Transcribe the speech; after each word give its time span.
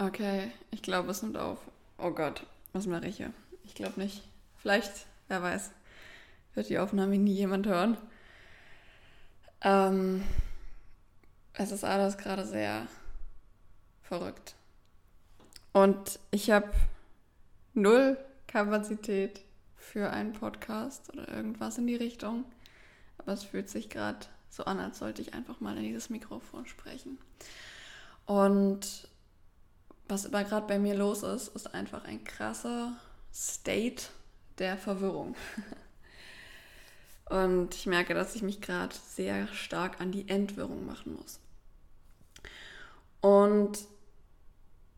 Okay, 0.00 0.50
ich 0.70 0.80
glaube, 0.80 1.10
es 1.10 1.20
nimmt 1.20 1.36
auf. 1.36 1.58
Oh 1.98 2.10
Gott, 2.12 2.46
was 2.72 2.86
mache 2.86 3.06
ich 3.06 3.18
hier? 3.18 3.34
Ich 3.64 3.74
glaube 3.74 4.00
nicht. 4.00 4.26
Vielleicht, 4.56 4.90
wer 5.28 5.42
weiß, 5.42 5.72
wird 6.54 6.70
die 6.70 6.78
Aufnahme 6.78 7.18
nie 7.18 7.34
jemand 7.34 7.66
hören. 7.66 7.98
Ähm, 9.60 10.24
es 11.52 11.70
ist 11.70 11.84
alles 11.84 12.16
gerade 12.16 12.46
sehr 12.46 12.86
verrückt. 14.02 14.54
Und 15.74 16.18
ich 16.30 16.50
habe 16.50 16.72
null 17.74 18.16
Kapazität 18.46 19.42
für 19.76 20.08
einen 20.08 20.32
Podcast 20.32 21.12
oder 21.12 21.28
irgendwas 21.28 21.76
in 21.76 21.86
die 21.86 21.96
Richtung. 21.96 22.46
Aber 23.18 23.32
es 23.34 23.44
fühlt 23.44 23.68
sich 23.68 23.90
gerade 23.90 24.24
so 24.48 24.64
an, 24.64 24.80
als 24.80 24.98
sollte 24.98 25.20
ich 25.20 25.34
einfach 25.34 25.60
mal 25.60 25.76
in 25.76 25.82
dieses 25.82 26.08
Mikrofon 26.08 26.64
sprechen. 26.64 27.18
Und 28.24 29.10
was 30.10 30.26
aber 30.26 30.44
gerade 30.44 30.66
bei 30.66 30.78
mir 30.78 30.94
los 30.94 31.22
ist, 31.22 31.48
ist 31.54 31.72
einfach 31.74 32.04
ein 32.04 32.24
krasser 32.24 32.92
State 33.32 34.04
der 34.58 34.76
Verwirrung. 34.76 35.36
Und 37.30 37.74
ich 37.76 37.86
merke, 37.86 38.12
dass 38.12 38.34
ich 38.34 38.42
mich 38.42 38.60
gerade 38.60 38.94
sehr 38.94 39.46
stark 39.48 40.00
an 40.00 40.10
die 40.10 40.28
Entwirrung 40.28 40.84
machen 40.84 41.14
muss. 41.14 41.38
Und 43.20 43.78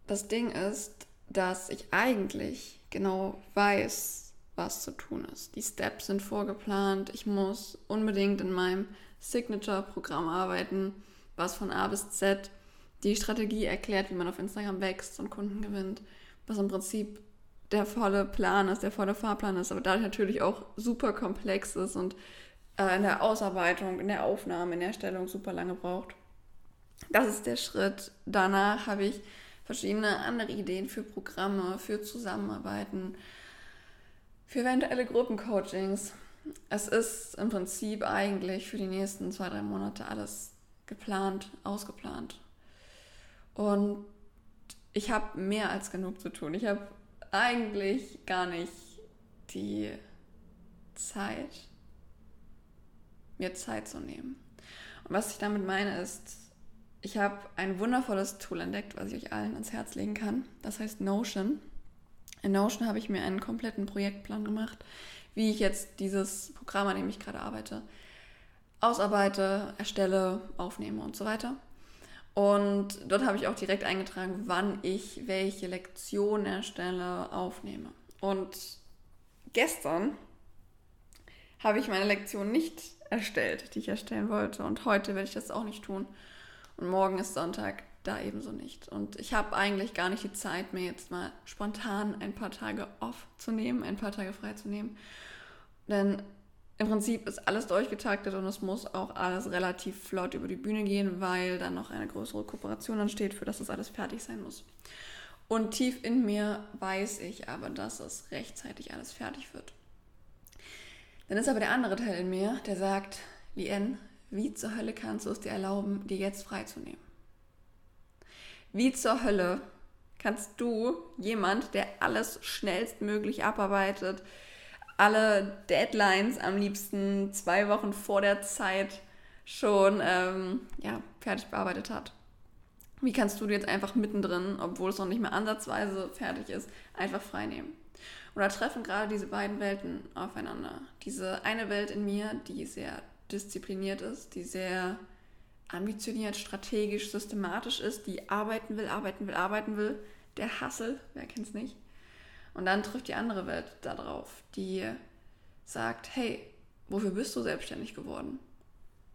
das 0.06 0.28
Ding 0.28 0.50
ist, 0.50 1.06
dass 1.28 1.68
ich 1.68 1.86
eigentlich 1.90 2.80
genau 2.88 3.42
weiß, 3.54 4.32
was 4.54 4.82
zu 4.82 4.92
tun 4.92 5.26
ist. 5.32 5.56
Die 5.56 5.62
Steps 5.62 6.06
sind 6.06 6.22
vorgeplant. 6.22 7.10
Ich 7.14 7.26
muss 7.26 7.78
unbedingt 7.86 8.40
in 8.40 8.52
meinem 8.52 8.88
Signature-Programm 9.20 10.28
arbeiten, 10.28 10.94
was 11.36 11.54
von 11.54 11.70
A 11.70 11.88
bis 11.88 12.10
Z 12.10 12.50
die 13.04 13.16
Strategie 13.16 13.64
erklärt, 13.64 14.10
wie 14.10 14.14
man 14.14 14.28
auf 14.28 14.38
Instagram 14.38 14.80
wächst 14.80 15.18
und 15.18 15.30
Kunden 15.30 15.60
gewinnt, 15.60 16.02
was 16.46 16.58
im 16.58 16.68
Prinzip 16.68 17.20
der 17.72 17.86
volle 17.86 18.24
Plan 18.24 18.68
ist, 18.68 18.82
der 18.82 18.92
volle 18.92 19.14
Fahrplan 19.14 19.56
ist, 19.56 19.72
aber 19.72 19.80
dadurch 19.80 20.02
natürlich 20.02 20.42
auch 20.42 20.64
super 20.76 21.12
komplex 21.12 21.74
ist 21.74 21.96
und 21.96 22.14
äh, 22.76 22.96
in 22.96 23.02
der 23.02 23.22
Ausarbeitung, 23.22 23.98
in 23.98 24.08
der 24.08 24.24
Aufnahme, 24.24 24.74
in 24.74 24.80
der 24.80 24.88
Erstellung 24.88 25.26
super 25.26 25.52
lange 25.52 25.74
braucht. 25.74 26.14
Das 27.10 27.26
ist 27.26 27.46
der 27.46 27.56
Schritt. 27.56 28.12
Danach 28.26 28.86
habe 28.86 29.04
ich 29.04 29.20
verschiedene 29.64 30.18
andere 30.18 30.52
Ideen 30.52 30.88
für 30.88 31.02
Programme, 31.02 31.78
für 31.78 32.02
Zusammenarbeiten, 32.02 33.14
für 34.46 34.60
eventuelle 34.60 35.06
Gruppencoachings. 35.06 36.12
Es 36.68 36.88
ist 36.88 37.36
im 37.36 37.48
Prinzip 37.48 38.02
eigentlich 38.02 38.68
für 38.68 38.76
die 38.76 38.86
nächsten 38.86 39.32
zwei, 39.32 39.48
drei 39.48 39.62
Monate 39.62 40.06
alles 40.06 40.52
geplant, 40.86 41.50
ausgeplant. 41.64 42.38
Und 43.54 44.04
ich 44.92 45.10
habe 45.10 45.38
mehr 45.38 45.70
als 45.70 45.90
genug 45.90 46.20
zu 46.20 46.28
tun. 46.28 46.54
Ich 46.54 46.66
habe 46.66 46.86
eigentlich 47.30 48.24
gar 48.26 48.46
nicht 48.46 48.72
die 49.50 49.90
Zeit, 50.94 51.68
mir 53.38 53.54
Zeit 53.54 53.88
zu 53.88 54.00
nehmen. 54.00 54.36
Und 55.04 55.14
was 55.14 55.32
ich 55.32 55.38
damit 55.38 55.66
meine 55.66 56.00
ist, 56.00 56.36
ich 57.00 57.18
habe 57.18 57.38
ein 57.56 57.78
wundervolles 57.80 58.38
Tool 58.38 58.60
entdeckt, 58.60 58.96
was 58.96 59.12
ich 59.12 59.24
euch 59.24 59.32
allen 59.32 59.54
ans 59.54 59.72
Herz 59.72 59.94
legen 59.96 60.14
kann. 60.14 60.44
Das 60.62 60.78
heißt 60.78 61.00
Notion. 61.00 61.60
In 62.42 62.52
Notion 62.52 62.86
habe 62.86 62.98
ich 62.98 63.08
mir 63.08 63.22
einen 63.22 63.40
kompletten 63.40 63.86
Projektplan 63.86 64.44
gemacht, 64.44 64.84
wie 65.34 65.50
ich 65.50 65.58
jetzt 65.58 66.00
dieses 66.00 66.52
Programm, 66.54 66.86
an 66.88 66.96
dem 66.96 67.08
ich 67.08 67.18
gerade 67.18 67.40
arbeite, 67.40 67.82
ausarbeite, 68.80 69.74
erstelle, 69.78 70.48
aufnehme 70.56 71.02
und 71.02 71.16
so 71.16 71.24
weiter. 71.24 71.56
Und 72.34 72.98
dort 73.06 73.26
habe 73.26 73.36
ich 73.36 73.46
auch 73.46 73.54
direkt 73.54 73.84
eingetragen, 73.84 74.44
wann 74.46 74.78
ich 74.82 75.26
welche 75.26 75.66
Lektion 75.66 76.46
erstelle, 76.46 77.30
aufnehme. 77.32 77.90
Und 78.20 78.56
gestern 79.52 80.16
habe 81.58 81.78
ich 81.78 81.88
meine 81.88 82.06
Lektion 82.06 82.50
nicht 82.50 82.80
erstellt, 83.10 83.74
die 83.74 83.80
ich 83.80 83.88
erstellen 83.88 84.30
wollte. 84.30 84.64
Und 84.64 84.84
heute 84.84 85.14
werde 85.14 85.28
ich 85.28 85.34
das 85.34 85.50
auch 85.50 85.64
nicht 85.64 85.84
tun. 85.84 86.06
Und 86.78 86.88
morgen 86.88 87.18
ist 87.18 87.34
Sonntag, 87.34 87.82
da 88.02 88.20
ebenso 88.20 88.50
nicht. 88.50 88.88
Und 88.88 89.16
ich 89.20 89.34
habe 89.34 89.54
eigentlich 89.54 89.94
gar 89.94 90.08
nicht 90.08 90.24
die 90.24 90.32
Zeit, 90.32 90.72
mir 90.72 90.82
jetzt 90.82 91.10
mal 91.10 91.30
spontan 91.44 92.20
ein 92.20 92.34
paar 92.34 92.50
Tage 92.50 92.88
off 93.00 93.26
zu 93.38 93.52
nehmen, 93.52 93.82
ein 93.82 93.96
paar 93.96 94.12
Tage 94.12 94.32
frei 94.32 94.54
zu 94.54 94.68
nehmen. 94.68 94.96
Denn 95.86 96.22
im 96.82 96.88
Prinzip 96.88 97.26
ist 97.28 97.48
alles 97.48 97.66
durchgetaktet 97.66 98.34
und 98.34 98.44
es 98.44 98.60
muss 98.60 98.86
auch 98.86 99.14
alles 99.16 99.50
relativ 99.50 100.02
flott 100.02 100.34
über 100.34 100.48
die 100.48 100.56
Bühne 100.56 100.84
gehen, 100.84 101.20
weil 101.20 101.58
dann 101.58 101.74
noch 101.74 101.90
eine 101.90 102.06
größere 102.06 102.44
Kooperation 102.44 103.00
ansteht, 103.00 103.34
für 103.34 103.44
das 103.44 103.58
das 103.58 103.70
alles 103.70 103.88
fertig 103.88 104.22
sein 104.22 104.42
muss. 104.42 104.64
Und 105.48 105.72
tief 105.72 106.04
in 106.04 106.24
mir 106.24 106.64
weiß 106.78 107.20
ich 107.20 107.48
aber, 107.48 107.70
dass 107.70 108.00
es 108.00 108.24
rechtzeitig 108.30 108.92
alles 108.92 109.12
fertig 109.12 109.54
wird. 109.54 109.72
Dann 111.28 111.38
ist 111.38 111.48
aber 111.48 111.60
der 111.60 111.70
andere 111.70 111.96
Teil 111.96 112.20
in 112.20 112.30
mir, 112.30 112.60
der 112.66 112.76
sagt, 112.76 113.18
Lien, 113.54 113.98
wie 114.30 114.54
zur 114.54 114.76
Hölle 114.76 114.92
kannst 114.92 115.26
du 115.26 115.30
es 115.30 115.40
dir 115.40 115.50
erlauben, 115.50 116.06
dir 116.06 116.16
jetzt 116.16 116.44
freizunehmen? 116.44 117.00
Wie 118.72 118.92
zur 118.92 119.22
Hölle 119.22 119.60
kannst 120.18 120.52
du, 120.56 120.96
jemand, 121.18 121.74
der 121.74 121.86
alles 122.00 122.38
schnellstmöglich 122.42 123.44
abarbeitet, 123.44 124.22
alle 125.02 125.64
Deadlines 125.68 126.38
am 126.38 126.58
liebsten 126.58 127.32
zwei 127.32 127.68
Wochen 127.68 127.92
vor 127.92 128.20
der 128.20 128.40
Zeit 128.42 129.00
schon 129.44 130.00
ähm, 130.00 130.60
ja, 130.78 131.02
fertig 131.20 131.46
bearbeitet 131.46 131.90
hat. 131.90 132.12
Wie 133.00 133.12
kannst 133.12 133.40
du 133.40 133.48
dir 133.48 133.54
jetzt 133.54 133.66
einfach 133.66 133.96
mittendrin, 133.96 134.60
obwohl 134.60 134.90
es 134.90 134.98
noch 134.98 135.08
nicht 135.08 135.20
mehr 135.20 135.32
ansatzweise 135.32 136.08
fertig 136.10 136.50
ist, 136.50 136.70
einfach 136.94 137.20
frei 137.20 137.46
nehmen? 137.46 137.72
Da 138.36 138.46
treffen 138.46 138.84
gerade 138.84 139.08
diese 139.12 139.26
beiden 139.26 139.58
Welten 139.58 140.02
aufeinander. 140.14 140.80
Diese 141.02 141.44
eine 141.44 141.68
Welt 141.68 141.90
in 141.90 142.04
mir, 142.04 142.40
die 142.46 142.64
sehr 142.64 143.02
diszipliniert 143.32 144.02
ist, 144.02 144.36
die 144.36 144.44
sehr 144.44 145.00
ambitioniert, 145.66 146.36
strategisch, 146.36 147.10
systematisch 147.10 147.80
ist, 147.80 148.06
die 148.06 148.28
arbeiten 148.30 148.76
will, 148.76 148.86
arbeiten 148.86 149.26
will, 149.26 149.34
arbeiten 149.34 149.76
will. 149.76 149.98
Der 150.36 150.60
Hassel, 150.60 151.00
wer 151.14 151.26
kennt 151.26 151.48
es 151.48 151.54
nicht? 151.54 151.74
Und 152.54 152.66
dann 152.66 152.82
trifft 152.82 153.08
die 153.08 153.14
andere 153.14 153.46
Welt 153.46 153.64
darauf, 153.82 154.42
die 154.56 154.84
sagt, 155.64 156.14
hey, 156.14 156.40
wofür 156.88 157.10
bist 157.10 157.34
du 157.34 157.42
selbstständig 157.42 157.94
geworden? 157.94 158.38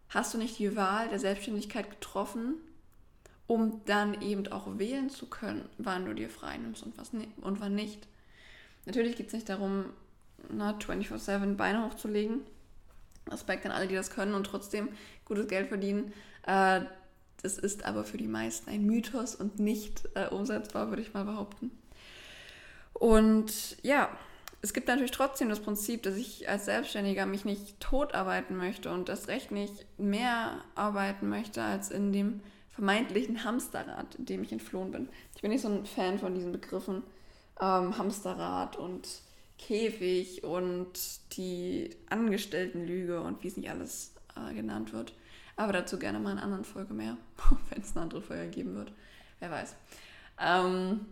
Hast 0.08 0.34
du 0.34 0.38
nicht 0.38 0.58
die 0.58 0.74
Wahl 0.74 1.08
der 1.08 1.18
Selbstständigkeit 1.18 1.90
getroffen, 1.90 2.54
um 3.46 3.82
dann 3.84 4.20
eben 4.20 4.46
auch 4.48 4.78
wählen 4.78 5.10
zu 5.10 5.26
können, 5.26 5.68
wann 5.78 6.04
du 6.04 6.14
dir 6.14 6.28
frei 6.28 6.56
nimmst 6.58 6.82
und, 6.82 6.98
was 6.98 7.10
und 7.12 7.60
wann 7.60 7.74
nicht? 7.74 8.08
Natürlich 8.86 9.16
geht 9.16 9.28
es 9.28 9.32
nicht 9.32 9.48
darum, 9.48 9.86
24-7 10.50 11.56
Beine 11.56 11.84
hochzulegen. 11.84 12.40
Respekt 13.30 13.66
an 13.66 13.72
alle, 13.72 13.86
die 13.86 13.94
das 13.94 14.10
können 14.10 14.34
und 14.34 14.44
trotzdem 14.44 14.88
gutes 15.24 15.48
Geld 15.48 15.68
verdienen. 15.68 16.12
Äh, 16.46 16.82
das 17.42 17.58
ist 17.58 17.84
aber 17.84 18.04
für 18.04 18.16
die 18.16 18.26
meisten 18.26 18.70
ein 18.70 18.84
Mythos 18.84 19.34
und 19.34 19.58
nicht 19.58 20.08
äh, 20.14 20.28
umsetzbar, 20.28 20.88
würde 20.88 21.02
ich 21.02 21.14
mal 21.14 21.24
behaupten. 21.24 21.70
Und 22.98 23.76
ja, 23.82 24.10
es 24.60 24.72
gibt 24.72 24.88
natürlich 24.88 25.12
trotzdem 25.12 25.48
das 25.48 25.60
Prinzip, 25.60 26.02
dass 26.02 26.16
ich 26.16 26.48
als 26.48 26.64
Selbstständiger 26.64 27.26
mich 27.26 27.44
nicht 27.44 27.78
totarbeiten 27.78 28.56
möchte 28.56 28.90
und 28.90 29.08
das 29.08 29.28
Recht 29.28 29.52
nicht 29.52 29.86
mehr 29.98 30.64
arbeiten 30.74 31.28
möchte 31.28 31.62
als 31.62 31.90
in 31.90 32.12
dem 32.12 32.40
vermeintlichen 32.70 33.44
Hamsterrad, 33.44 34.16
in 34.16 34.24
dem 34.24 34.42
ich 34.42 34.52
entflohen 34.52 34.90
bin. 34.90 35.08
Ich 35.34 35.42
bin 35.42 35.50
nicht 35.50 35.62
so 35.62 35.68
ein 35.68 35.86
Fan 35.86 36.18
von 36.18 36.34
diesen 36.34 36.52
Begriffen 36.52 37.02
ähm, 37.60 37.96
Hamsterrad 37.96 38.76
und 38.76 39.08
Käfig 39.58 40.44
und 40.44 40.88
die 41.36 41.90
Angestelltenlüge 42.08 43.20
und 43.20 43.42
wie 43.42 43.48
es 43.48 43.56
nicht 43.56 43.70
alles 43.70 44.14
äh, 44.36 44.54
genannt 44.54 44.92
wird. 44.92 45.12
Aber 45.56 45.72
dazu 45.72 45.98
gerne 45.98 46.20
mal 46.20 46.32
in 46.32 46.38
einer 46.38 46.44
anderen 46.44 46.64
Folge 46.64 46.94
mehr, 46.94 47.16
wenn 47.70 47.82
es 47.82 47.92
eine 47.92 48.02
andere 48.02 48.22
Folge 48.22 48.48
geben 48.48 48.74
wird. 48.74 48.92
Wer 49.40 49.50
weiß. 49.50 49.74
Ähm, 50.40 51.06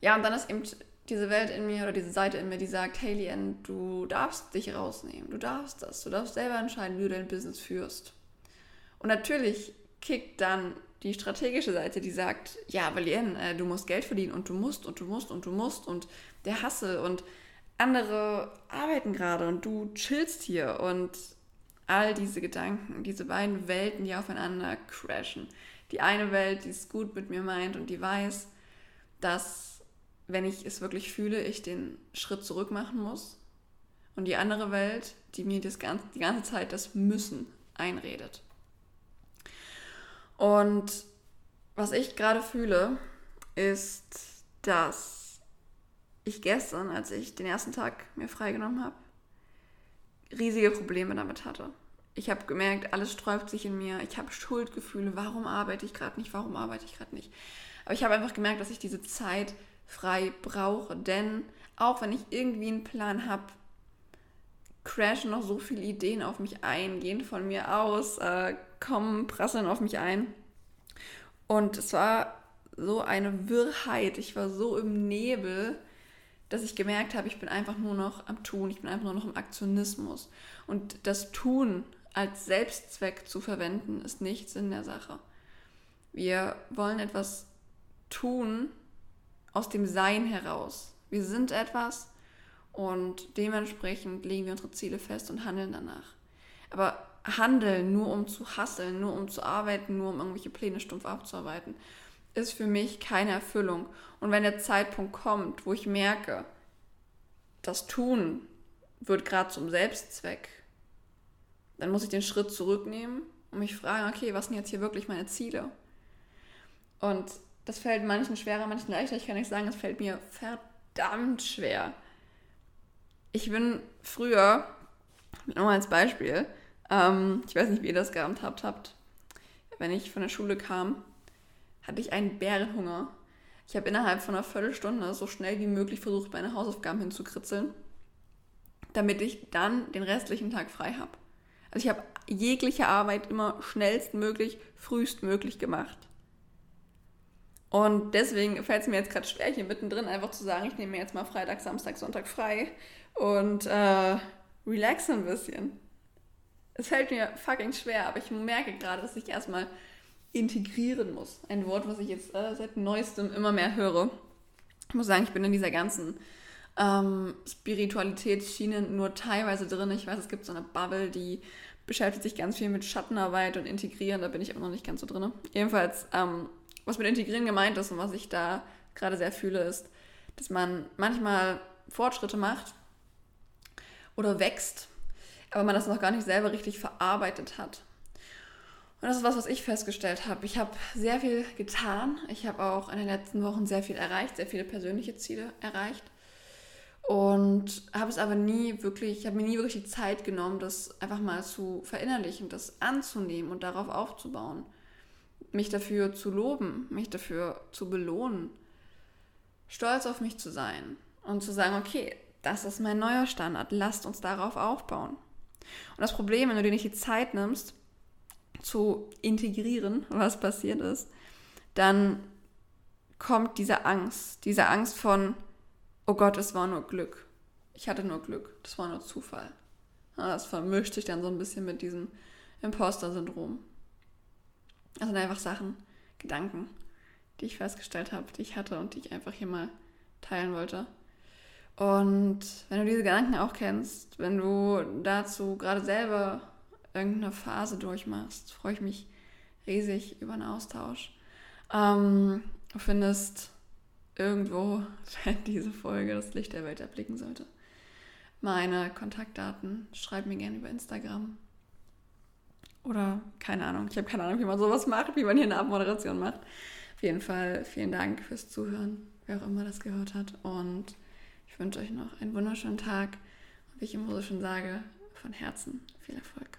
ja, 0.00 0.14
und 0.16 0.22
dann 0.22 0.32
ist 0.32 0.50
eben 0.50 0.62
diese 1.08 1.30
Welt 1.30 1.50
in 1.50 1.66
mir 1.66 1.82
oder 1.84 1.92
diese 1.92 2.10
Seite 2.10 2.36
in 2.38 2.48
mir, 2.48 2.58
die 2.58 2.66
sagt, 2.66 3.00
hey 3.00 3.14
Lien, 3.14 3.62
du 3.62 4.06
darfst 4.06 4.52
dich 4.54 4.74
rausnehmen, 4.74 5.30
du 5.30 5.38
darfst 5.38 5.82
das, 5.82 6.04
du 6.04 6.10
darfst 6.10 6.34
selber 6.34 6.58
entscheiden, 6.58 6.98
wie 6.98 7.02
du 7.02 7.08
dein 7.08 7.28
Business 7.28 7.58
führst. 7.58 8.12
Und 8.98 9.08
natürlich 9.08 9.72
kickt 10.00 10.40
dann 10.40 10.74
die 11.02 11.14
strategische 11.14 11.72
Seite, 11.72 12.00
die 12.00 12.10
sagt, 12.10 12.58
ja, 12.66 12.88
aber 12.88 13.00
Lien, 13.00 13.36
äh, 13.36 13.54
du 13.54 13.64
musst 13.64 13.86
Geld 13.86 14.04
verdienen 14.04 14.32
und 14.32 14.48
du 14.48 14.54
musst 14.54 14.84
und 14.84 15.00
du 15.00 15.04
musst 15.04 15.30
und 15.30 15.46
du 15.46 15.50
musst 15.50 15.86
und 15.86 16.08
der 16.44 16.62
Hassel 16.62 16.98
und 16.98 17.22
andere 17.78 18.52
arbeiten 18.68 19.12
gerade 19.12 19.46
und 19.46 19.64
du 19.64 19.92
chillst 19.94 20.42
hier 20.42 20.80
und 20.80 21.10
all 21.86 22.12
diese 22.14 22.40
Gedanken, 22.40 23.04
diese 23.04 23.24
beiden 23.24 23.68
Welten, 23.68 24.04
die 24.04 24.14
aufeinander 24.14 24.76
crashen. 24.88 25.48
Die 25.92 26.00
eine 26.00 26.32
Welt, 26.32 26.64
die 26.64 26.70
es 26.70 26.88
gut 26.88 27.14
mit 27.14 27.30
mir 27.30 27.42
meint 27.42 27.76
und 27.76 27.88
die 27.88 28.00
weiß, 28.00 28.48
dass 29.20 29.67
wenn 30.28 30.44
ich 30.44 30.64
es 30.64 30.80
wirklich 30.80 31.12
fühle, 31.12 31.42
ich 31.42 31.62
den 31.62 31.98
Schritt 32.12 32.44
zurück 32.44 32.70
machen 32.70 32.98
muss. 32.98 33.38
Und 34.14 34.26
die 34.26 34.36
andere 34.36 34.70
Welt, 34.70 35.14
die 35.34 35.44
mir 35.44 35.60
das 35.60 35.78
ganze, 35.78 36.04
die 36.14 36.18
ganze 36.18 36.50
Zeit 36.50 36.72
das 36.72 36.94
Müssen 36.94 37.46
einredet. 37.74 38.42
Und 40.36 41.04
was 41.76 41.92
ich 41.92 42.16
gerade 42.16 42.42
fühle, 42.42 42.98
ist, 43.54 44.44
dass 44.62 45.40
ich 46.24 46.42
gestern, 46.42 46.90
als 46.90 47.10
ich 47.10 47.34
den 47.34 47.46
ersten 47.46 47.72
Tag 47.72 48.04
mir 48.16 48.28
freigenommen 48.28 48.84
habe, 48.84 48.96
riesige 50.36 50.70
Probleme 50.70 51.14
damit 51.14 51.44
hatte. 51.44 51.70
Ich 52.14 52.28
habe 52.28 52.44
gemerkt, 52.46 52.92
alles 52.92 53.12
sträubt 53.12 53.48
sich 53.48 53.64
in 53.64 53.78
mir. 53.78 54.00
Ich 54.02 54.18
habe 54.18 54.32
Schuldgefühle. 54.32 55.12
Warum 55.14 55.46
arbeite 55.46 55.86
ich 55.86 55.94
gerade 55.94 56.18
nicht? 56.18 56.34
Warum 56.34 56.56
arbeite 56.56 56.84
ich 56.84 56.96
gerade 56.96 57.14
nicht? 57.14 57.32
Aber 57.84 57.94
ich 57.94 58.02
habe 58.02 58.14
einfach 58.14 58.34
gemerkt, 58.34 58.60
dass 58.60 58.70
ich 58.70 58.80
diese 58.80 59.00
Zeit 59.00 59.54
frei 59.88 60.32
brauche. 60.42 60.94
Denn 60.94 61.42
auch 61.76 62.00
wenn 62.00 62.12
ich 62.12 62.20
irgendwie 62.30 62.68
einen 62.68 62.84
Plan 62.84 63.28
habe, 63.28 63.44
crashen 64.84 65.32
noch 65.32 65.42
so 65.42 65.58
viele 65.58 65.82
Ideen 65.82 66.22
auf 66.22 66.38
mich 66.38 66.62
ein, 66.62 67.00
gehen 67.00 67.22
von 67.24 67.48
mir 67.48 67.76
aus, 67.76 68.18
äh, 68.18 68.54
kommen, 68.78 69.26
prasseln 69.26 69.66
auf 69.66 69.80
mich 69.80 69.98
ein. 69.98 70.32
Und 71.48 71.76
es 71.76 71.92
war 71.92 72.34
so 72.76 73.00
eine 73.00 73.48
Wirrheit. 73.48 74.18
Ich 74.18 74.36
war 74.36 74.48
so 74.48 74.78
im 74.78 75.08
Nebel, 75.08 75.78
dass 76.48 76.62
ich 76.62 76.76
gemerkt 76.76 77.14
habe, 77.14 77.28
ich 77.28 77.40
bin 77.40 77.48
einfach 77.48 77.76
nur 77.76 77.94
noch 77.94 78.26
am 78.28 78.44
Tun, 78.44 78.70
ich 78.70 78.80
bin 78.80 78.88
einfach 78.88 79.04
nur 79.04 79.14
noch 79.14 79.24
im 79.24 79.36
Aktionismus. 79.36 80.30
Und 80.66 81.06
das 81.06 81.32
Tun 81.32 81.84
als 82.14 82.46
Selbstzweck 82.46 83.28
zu 83.28 83.40
verwenden, 83.40 84.02
ist 84.02 84.20
nichts 84.20 84.56
in 84.56 84.70
der 84.70 84.84
Sache. 84.84 85.18
Wir 86.12 86.56
wollen 86.70 86.98
etwas 86.98 87.46
tun 88.10 88.70
aus 89.52 89.68
dem 89.68 89.86
Sein 89.86 90.26
heraus. 90.26 90.94
Wir 91.10 91.24
sind 91.24 91.50
etwas 91.52 92.10
und 92.72 93.36
dementsprechend 93.36 94.24
legen 94.24 94.46
wir 94.46 94.52
unsere 94.52 94.70
Ziele 94.70 94.98
fest 94.98 95.30
und 95.30 95.44
handeln 95.44 95.72
danach. 95.72 96.14
Aber 96.70 97.06
handeln 97.24 97.92
nur 97.92 98.08
um 98.08 98.26
zu 98.26 98.56
hasseln, 98.56 99.00
nur 99.00 99.12
um 99.12 99.28
zu 99.28 99.42
arbeiten, 99.42 99.98
nur 99.98 100.10
um 100.10 100.18
irgendwelche 100.18 100.50
Pläne 100.50 100.80
stumpf 100.80 101.06
abzuarbeiten, 101.06 101.74
ist 102.34 102.52
für 102.52 102.66
mich 102.66 103.00
keine 103.00 103.32
Erfüllung. 103.32 103.86
Und 104.20 104.30
wenn 104.30 104.42
der 104.42 104.58
Zeitpunkt 104.58 105.12
kommt, 105.12 105.66
wo 105.66 105.72
ich 105.72 105.86
merke, 105.86 106.44
das 107.62 107.86
Tun 107.86 108.46
wird 109.00 109.24
gerade 109.24 109.50
zum 109.50 109.70
Selbstzweck, 109.70 110.48
dann 111.78 111.90
muss 111.90 112.02
ich 112.02 112.08
den 112.08 112.22
Schritt 112.22 112.50
zurücknehmen 112.50 113.22
und 113.50 113.58
mich 113.58 113.76
fragen, 113.76 114.12
okay, 114.12 114.34
was 114.34 114.46
sind 114.46 114.56
jetzt 114.56 114.70
hier 114.70 114.80
wirklich 114.80 115.08
meine 115.08 115.26
Ziele? 115.26 115.70
Und 117.00 117.30
das 117.68 117.78
fällt 117.78 118.02
manchen 118.02 118.34
schwerer, 118.34 118.66
manchen 118.66 118.90
leichter. 118.90 119.16
Ich 119.16 119.26
kann 119.26 119.36
nicht 119.36 119.50
sagen, 119.50 119.68
es 119.68 119.76
fällt 119.76 120.00
mir 120.00 120.18
verdammt 120.30 121.42
schwer. 121.42 121.92
Ich 123.32 123.50
bin 123.50 123.82
früher, 124.00 124.66
nur 125.54 125.70
als 125.70 125.86
Beispiel, 125.86 126.46
ähm, 126.88 127.42
ich 127.46 127.54
weiß 127.54 127.68
nicht, 127.68 127.82
wie 127.82 127.88
ihr 127.88 127.94
das 127.94 128.10
gehandhabt 128.10 128.64
habt, 128.64 128.94
wenn 129.78 129.90
ich 129.90 130.10
von 130.10 130.22
der 130.22 130.30
Schule 130.30 130.56
kam, 130.56 131.04
hatte 131.82 132.00
ich 132.00 132.14
einen 132.14 132.38
Bärenhunger. 132.38 133.08
Ich 133.66 133.76
habe 133.76 133.86
innerhalb 133.86 134.22
von 134.22 134.34
einer 134.34 134.44
Viertelstunde 134.44 135.12
so 135.12 135.26
schnell 135.26 135.58
wie 135.58 135.66
möglich 135.66 136.00
versucht, 136.00 136.32
meine 136.32 136.54
Hausaufgaben 136.54 137.00
hinzukritzeln, 137.00 137.74
damit 138.94 139.20
ich 139.20 139.50
dann 139.50 139.92
den 139.92 140.04
restlichen 140.04 140.50
Tag 140.50 140.70
frei 140.70 140.94
habe. 140.94 141.10
Also 141.70 141.84
ich 141.84 141.90
habe 141.90 142.02
jegliche 142.30 142.88
Arbeit 142.88 143.30
immer 143.30 143.60
schnellstmöglich, 143.60 144.56
frühestmöglich 144.78 145.58
gemacht. 145.58 146.07
Und 147.70 148.14
deswegen 148.14 148.62
fällt 148.64 148.82
es 148.82 148.88
mir 148.88 148.96
jetzt 148.96 149.10
gerade 149.10 149.26
schwer, 149.26 149.46
hier 149.46 149.64
mittendrin 149.64 150.06
einfach 150.06 150.30
zu 150.30 150.44
sagen, 150.44 150.66
ich 150.66 150.78
nehme 150.78 150.92
mir 150.92 150.98
jetzt 150.98 151.14
mal 151.14 151.24
Freitag, 151.24 151.60
Samstag, 151.60 151.98
Sonntag 151.98 152.26
frei 152.26 152.70
und 153.14 153.66
äh, 153.66 154.16
relaxe 154.66 155.12
ein 155.12 155.26
bisschen. 155.26 155.72
Es 156.74 156.88
fällt 156.88 157.10
mir 157.10 157.30
fucking 157.36 157.72
schwer, 157.72 158.06
aber 158.08 158.18
ich 158.18 158.30
merke 158.30 158.72
gerade, 158.78 159.02
dass 159.02 159.16
ich 159.16 159.28
erstmal 159.28 159.66
integrieren 160.32 161.12
muss. 161.12 161.40
Ein 161.48 161.66
Wort, 161.66 161.86
was 161.86 161.98
ich 161.98 162.08
jetzt 162.08 162.34
äh, 162.34 162.54
seit 162.54 162.76
neuestem 162.76 163.34
immer 163.34 163.52
mehr 163.52 163.74
höre. 163.74 164.10
Ich 164.88 164.94
muss 164.94 165.06
sagen, 165.06 165.24
ich 165.24 165.30
bin 165.30 165.44
in 165.44 165.52
dieser 165.52 165.70
ganzen 165.70 166.14
ähm, 166.78 167.34
Spiritualitätsschiene 167.46 168.82
nur 168.82 169.14
teilweise 169.14 169.66
drin. 169.66 169.90
Ich 169.90 170.06
weiß, 170.06 170.18
es 170.18 170.28
gibt 170.28 170.44
so 170.44 170.52
eine 170.52 170.62
Bubble, 170.62 171.10
die 171.10 171.42
beschäftigt 171.86 172.22
sich 172.22 172.34
ganz 172.36 172.56
viel 172.56 172.68
mit 172.68 172.84
Schattenarbeit 172.84 173.56
und 173.56 173.66
Integrieren. 173.66 174.20
Da 174.20 174.28
bin 174.28 174.40
ich 174.40 174.50
aber 174.50 174.60
noch 174.60 174.70
nicht 174.70 174.86
ganz 174.86 175.00
so 175.00 175.06
drin. 175.06 175.32
Jedenfalls, 175.52 176.06
ähm, 176.12 176.48
was 176.88 176.98
mit 176.98 177.06
Integrieren 177.06 177.46
gemeint 177.46 177.76
ist 177.76 177.92
und 177.92 177.98
was 177.98 178.12
ich 178.12 178.28
da 178.28 178.62
gerade 178.94 179.16
sehr 179.16 179.30
fühle, 179.30 179.60
ist, 179.60 179.88
dass 180.36 180.50
man 180.50 180.86
manchmal 180.96 181.60
Fortschritte 181.88 182.36
macht 182.36 182.74
oder 184.16 184.40
wächst, 184.40 184.88
aber 185.50 185.64
man 185.64 185.74
das 185.74 185.86
noch 185.86 186.00
gar 186.00 186.10
nicht 186.10 186.24
selber 186.24 186.52
richtig 186.52 186.78
verarbeitet 186.78 187.58
hat. 187.58 187.82
Und 189.00 189.08
das 189.08 189.18
ist 189.18 189.22
was, 189.22 189.36
was 189.36 189.46
ich 189.46 189.62
festgestellt 189.62 190.26
habe. 190.26 190.44
Ich 190.44 190.58
habe 190.58 190.72
sehr 190.94 191.20
viel 191.20 191.44
getan. 191.56 192.18
Ich 192.28 192.46
habe 192.46 192.64
auch 192.64 192.88
in 192.88 192.98
den 192.98 193.06
letzten 193.06 193.44
Wochen 193.44 193.64
sehr 193.64 193.82
viel 193.82 193.94
erreicht, 193.94 194.36
sehr 194.36 194.46
viele 194.46 194.64
persönliche 194.64 195.16
Ziele 195.16 195.52
erreicht. 195.60 196.02
Und 197.02 197.82
habe 197.92 198.10
es 198.10 198.18
aber 198.18 198.34
nie 198.34 198.82
wirklich, 198.82 199.20
ich 199.20 199.26
habe 199.26 199.36
mir 199.36 199.44
nie 199.44 199.56
wirklich 199.56 199.84
die 199.84 199.88
Zeit 199.88 200.24
genommen, 200.24 200.58
das 200.58 201.00
einfach 201.00 201.20
mal 201.20 201.44
zu 201.44 201.82
verinnerlichen, 201.84 202.48
das 202.48 202.82
anzunehmen 202.82 203.52
und 203.52 203.62
darauf 203.62 203.88
aufzubauen. 203.88 204.66
Mich 205.52 205.68
dafür 205.68 206.12
zu 206.12 206.30
loben, 206.30 206.86
mich 206.90 207.10
dafür 207.10 207.60
zu 207.72 207.88
belohnen. 207.88 208.50
Stolz 209.68 210.06
auf 210.06 210.20
mich 210.20 210.38
zu 210.38 210.50
sein 210.50 210.96
und 211.22 211.42
zu 211.42 211.52
sagen, 211.52 211.76
okay, 211.76 212.14
das 212.42 212.64
ist 212.64 212.80
mein 212.80 212.98
neuer 212.98 213.26
Standard, 213.26 213.72
lasst 213.72 214.06
uns 214.06 214.20
darauf 214.20 214.56
aufbauen. 214.56 215.10
Und 215.10 216.00
das 216.00 216.14
Problem, 216.14 216.48
wenn 216.48 216.56
du 216.56 216.62
dir 216.62 216.70
nicht 216.70 216.84
die 216.84 216.92
Zeit 216.92 217.34
nimmst, 217.34 217.74
zu 218.62 219.10
integrieren, 219.22 220.06
was 220.10 220.40
passiert 220.40 220.80
ist, 220.80 221.08
dann 221.74 222.20
kommt 223.18 223.58
diese 223.58 223.84
Angst, 223.84 224.44
diese 224.44 224.66
Angst 224.66 224.98
von, 224.98 225.34
oh 226.06 226.14
Gott, 226.14 226.36
es 226.36 226.54
war 226.54 226.66
nur 226.66 226.86
Glück. 226.86 227.26
Ich 227.74 227.88
hatte 227.88 228.04
nur 228.04 228.22
Glück, 228.22 228.56
das 228.62 228.78
war 228.78 228.88
nur 228.88 229.00
Zufall. 229.00 229.52
Das 230.16 230.46
vermischt 230.46 230.94
sich 230.94 231.04
dann 231.04 231.22
so 231.22 231.28
ein 231.28 231.38
bisschen 231.38 231.64
mit 231.64 231.80
diesem 231.80 232.08
Imposter-Syndrom. 232.60 233.60
Das 234.98 235.08
sind 235.08 235.16
einfach 235.16 235.38
Sachen, 235.38 235.76
Gedanken, 236.18 236.68
die 237.40 237.46
ich 237.46 237.56
festgestellt 237.56 238.12
habe, 238.12 238.26
die 238.36 238.42
ich 238.42 238.56
hatte 238.56 238.78
und 238.78 238.94
die 238.94 239.00
ich 239.00 239.12
einfach 239.12 239.32
hier 239.32 239.46
mal 239.46 239.68
teilen 240.20 240.52
wollte. 240.52 240.86
Und 241.76 242.40
wenn 242.68 242.80
du 242.80 242.84
diese 242.84 243.04
Gedanken 243.04 243.36
auch 243.36 243.52
kennst, 243.52 244.18
wenn 244.18 244.38
du 244.38 244.82
dazu 245.04 245.56
gerade 245.56 245.84
selber 245.84 246.40
irgendeine 246.92 247.30
Phase 247.30 247.76
durchmachst, 247.76 248.52
freue 248.52 248.72
ich 248.72 248.80
mich 248.80 249.06
riesig 249.66 250.20
über 250.20 250.32
einen 250.32 250.42
Austausch. 250.42 251.14
Ähm, 251.72 252.42
du 252.72 252.78
findest 252.80 253.50
irgendwo, 254.16 254.82
wenn 255.24 255.44
diese 255.44 255.70
Folge 255.70 256.14
das 256.14 256.34
Licht 256.34 256.52
der 256.52 256.64
Welt 256.64 256.80
erblicken 256.80 257.16
sollte, 257.16 257.46
meine 258.40 258.90
Kontaktdaten. 258.90 259.86
Schreib 259.92 260.26
mir 260.26 260.36
gerne 260.36 260.56
über 260.56 260.68
Instagram. 260.68 261.38
Oder 262.88 263.20
keine 263.38 263.66
Ahnung. 263.66 263.88
Ich 263.90 263.98
habe 263.98 264.08
keine 264.08 264.24
Ahnung, 264.24 264.40
wie 264.40 264.46
man 264.46 264.58
sowas 264.58 264.86
macht, 264.86 265.14
wie 265.14 265.24
man 265.24 265.36
hier 265.36 265.44
eine 265.44 265.58
Abmoderation 265.58 266.18
macht. 266.18 266.40
Auf 266.96 267.02
jeden 267.02 267.20
Fall 267.20 267.64
vielen 267.64 267.92
Dank 267.92 268.22
fürs 268.22 268.48
Zuhören, 268.48 269.06
wer 269.26 269.36
auch 269.36 269.46
immer 269.46 269.62
das 269.62 269.80
gehört 269.80 270.14
hat. 270.14 270.32
Und 270.42 270.96
ich 271.46 271.58
wünsche 271.58 271.80
euch 271.80 271.90
noch 271.90 272.18
einen 272.20 272.34
wunderschönen 272.34 272.78
Tag. 272.78 273.18
Und 273.72 273.80
wie 273.80 273.84
ich 273.84 273.94
immer 273.94 274.14
so 274.14 274.22
schon 274.22 274.40
sage, 274.40 274.82
von 275.14 275.34
Herzen 275.34 275.82
viel 276.00 276.14
Erfolg. 276.14 276.58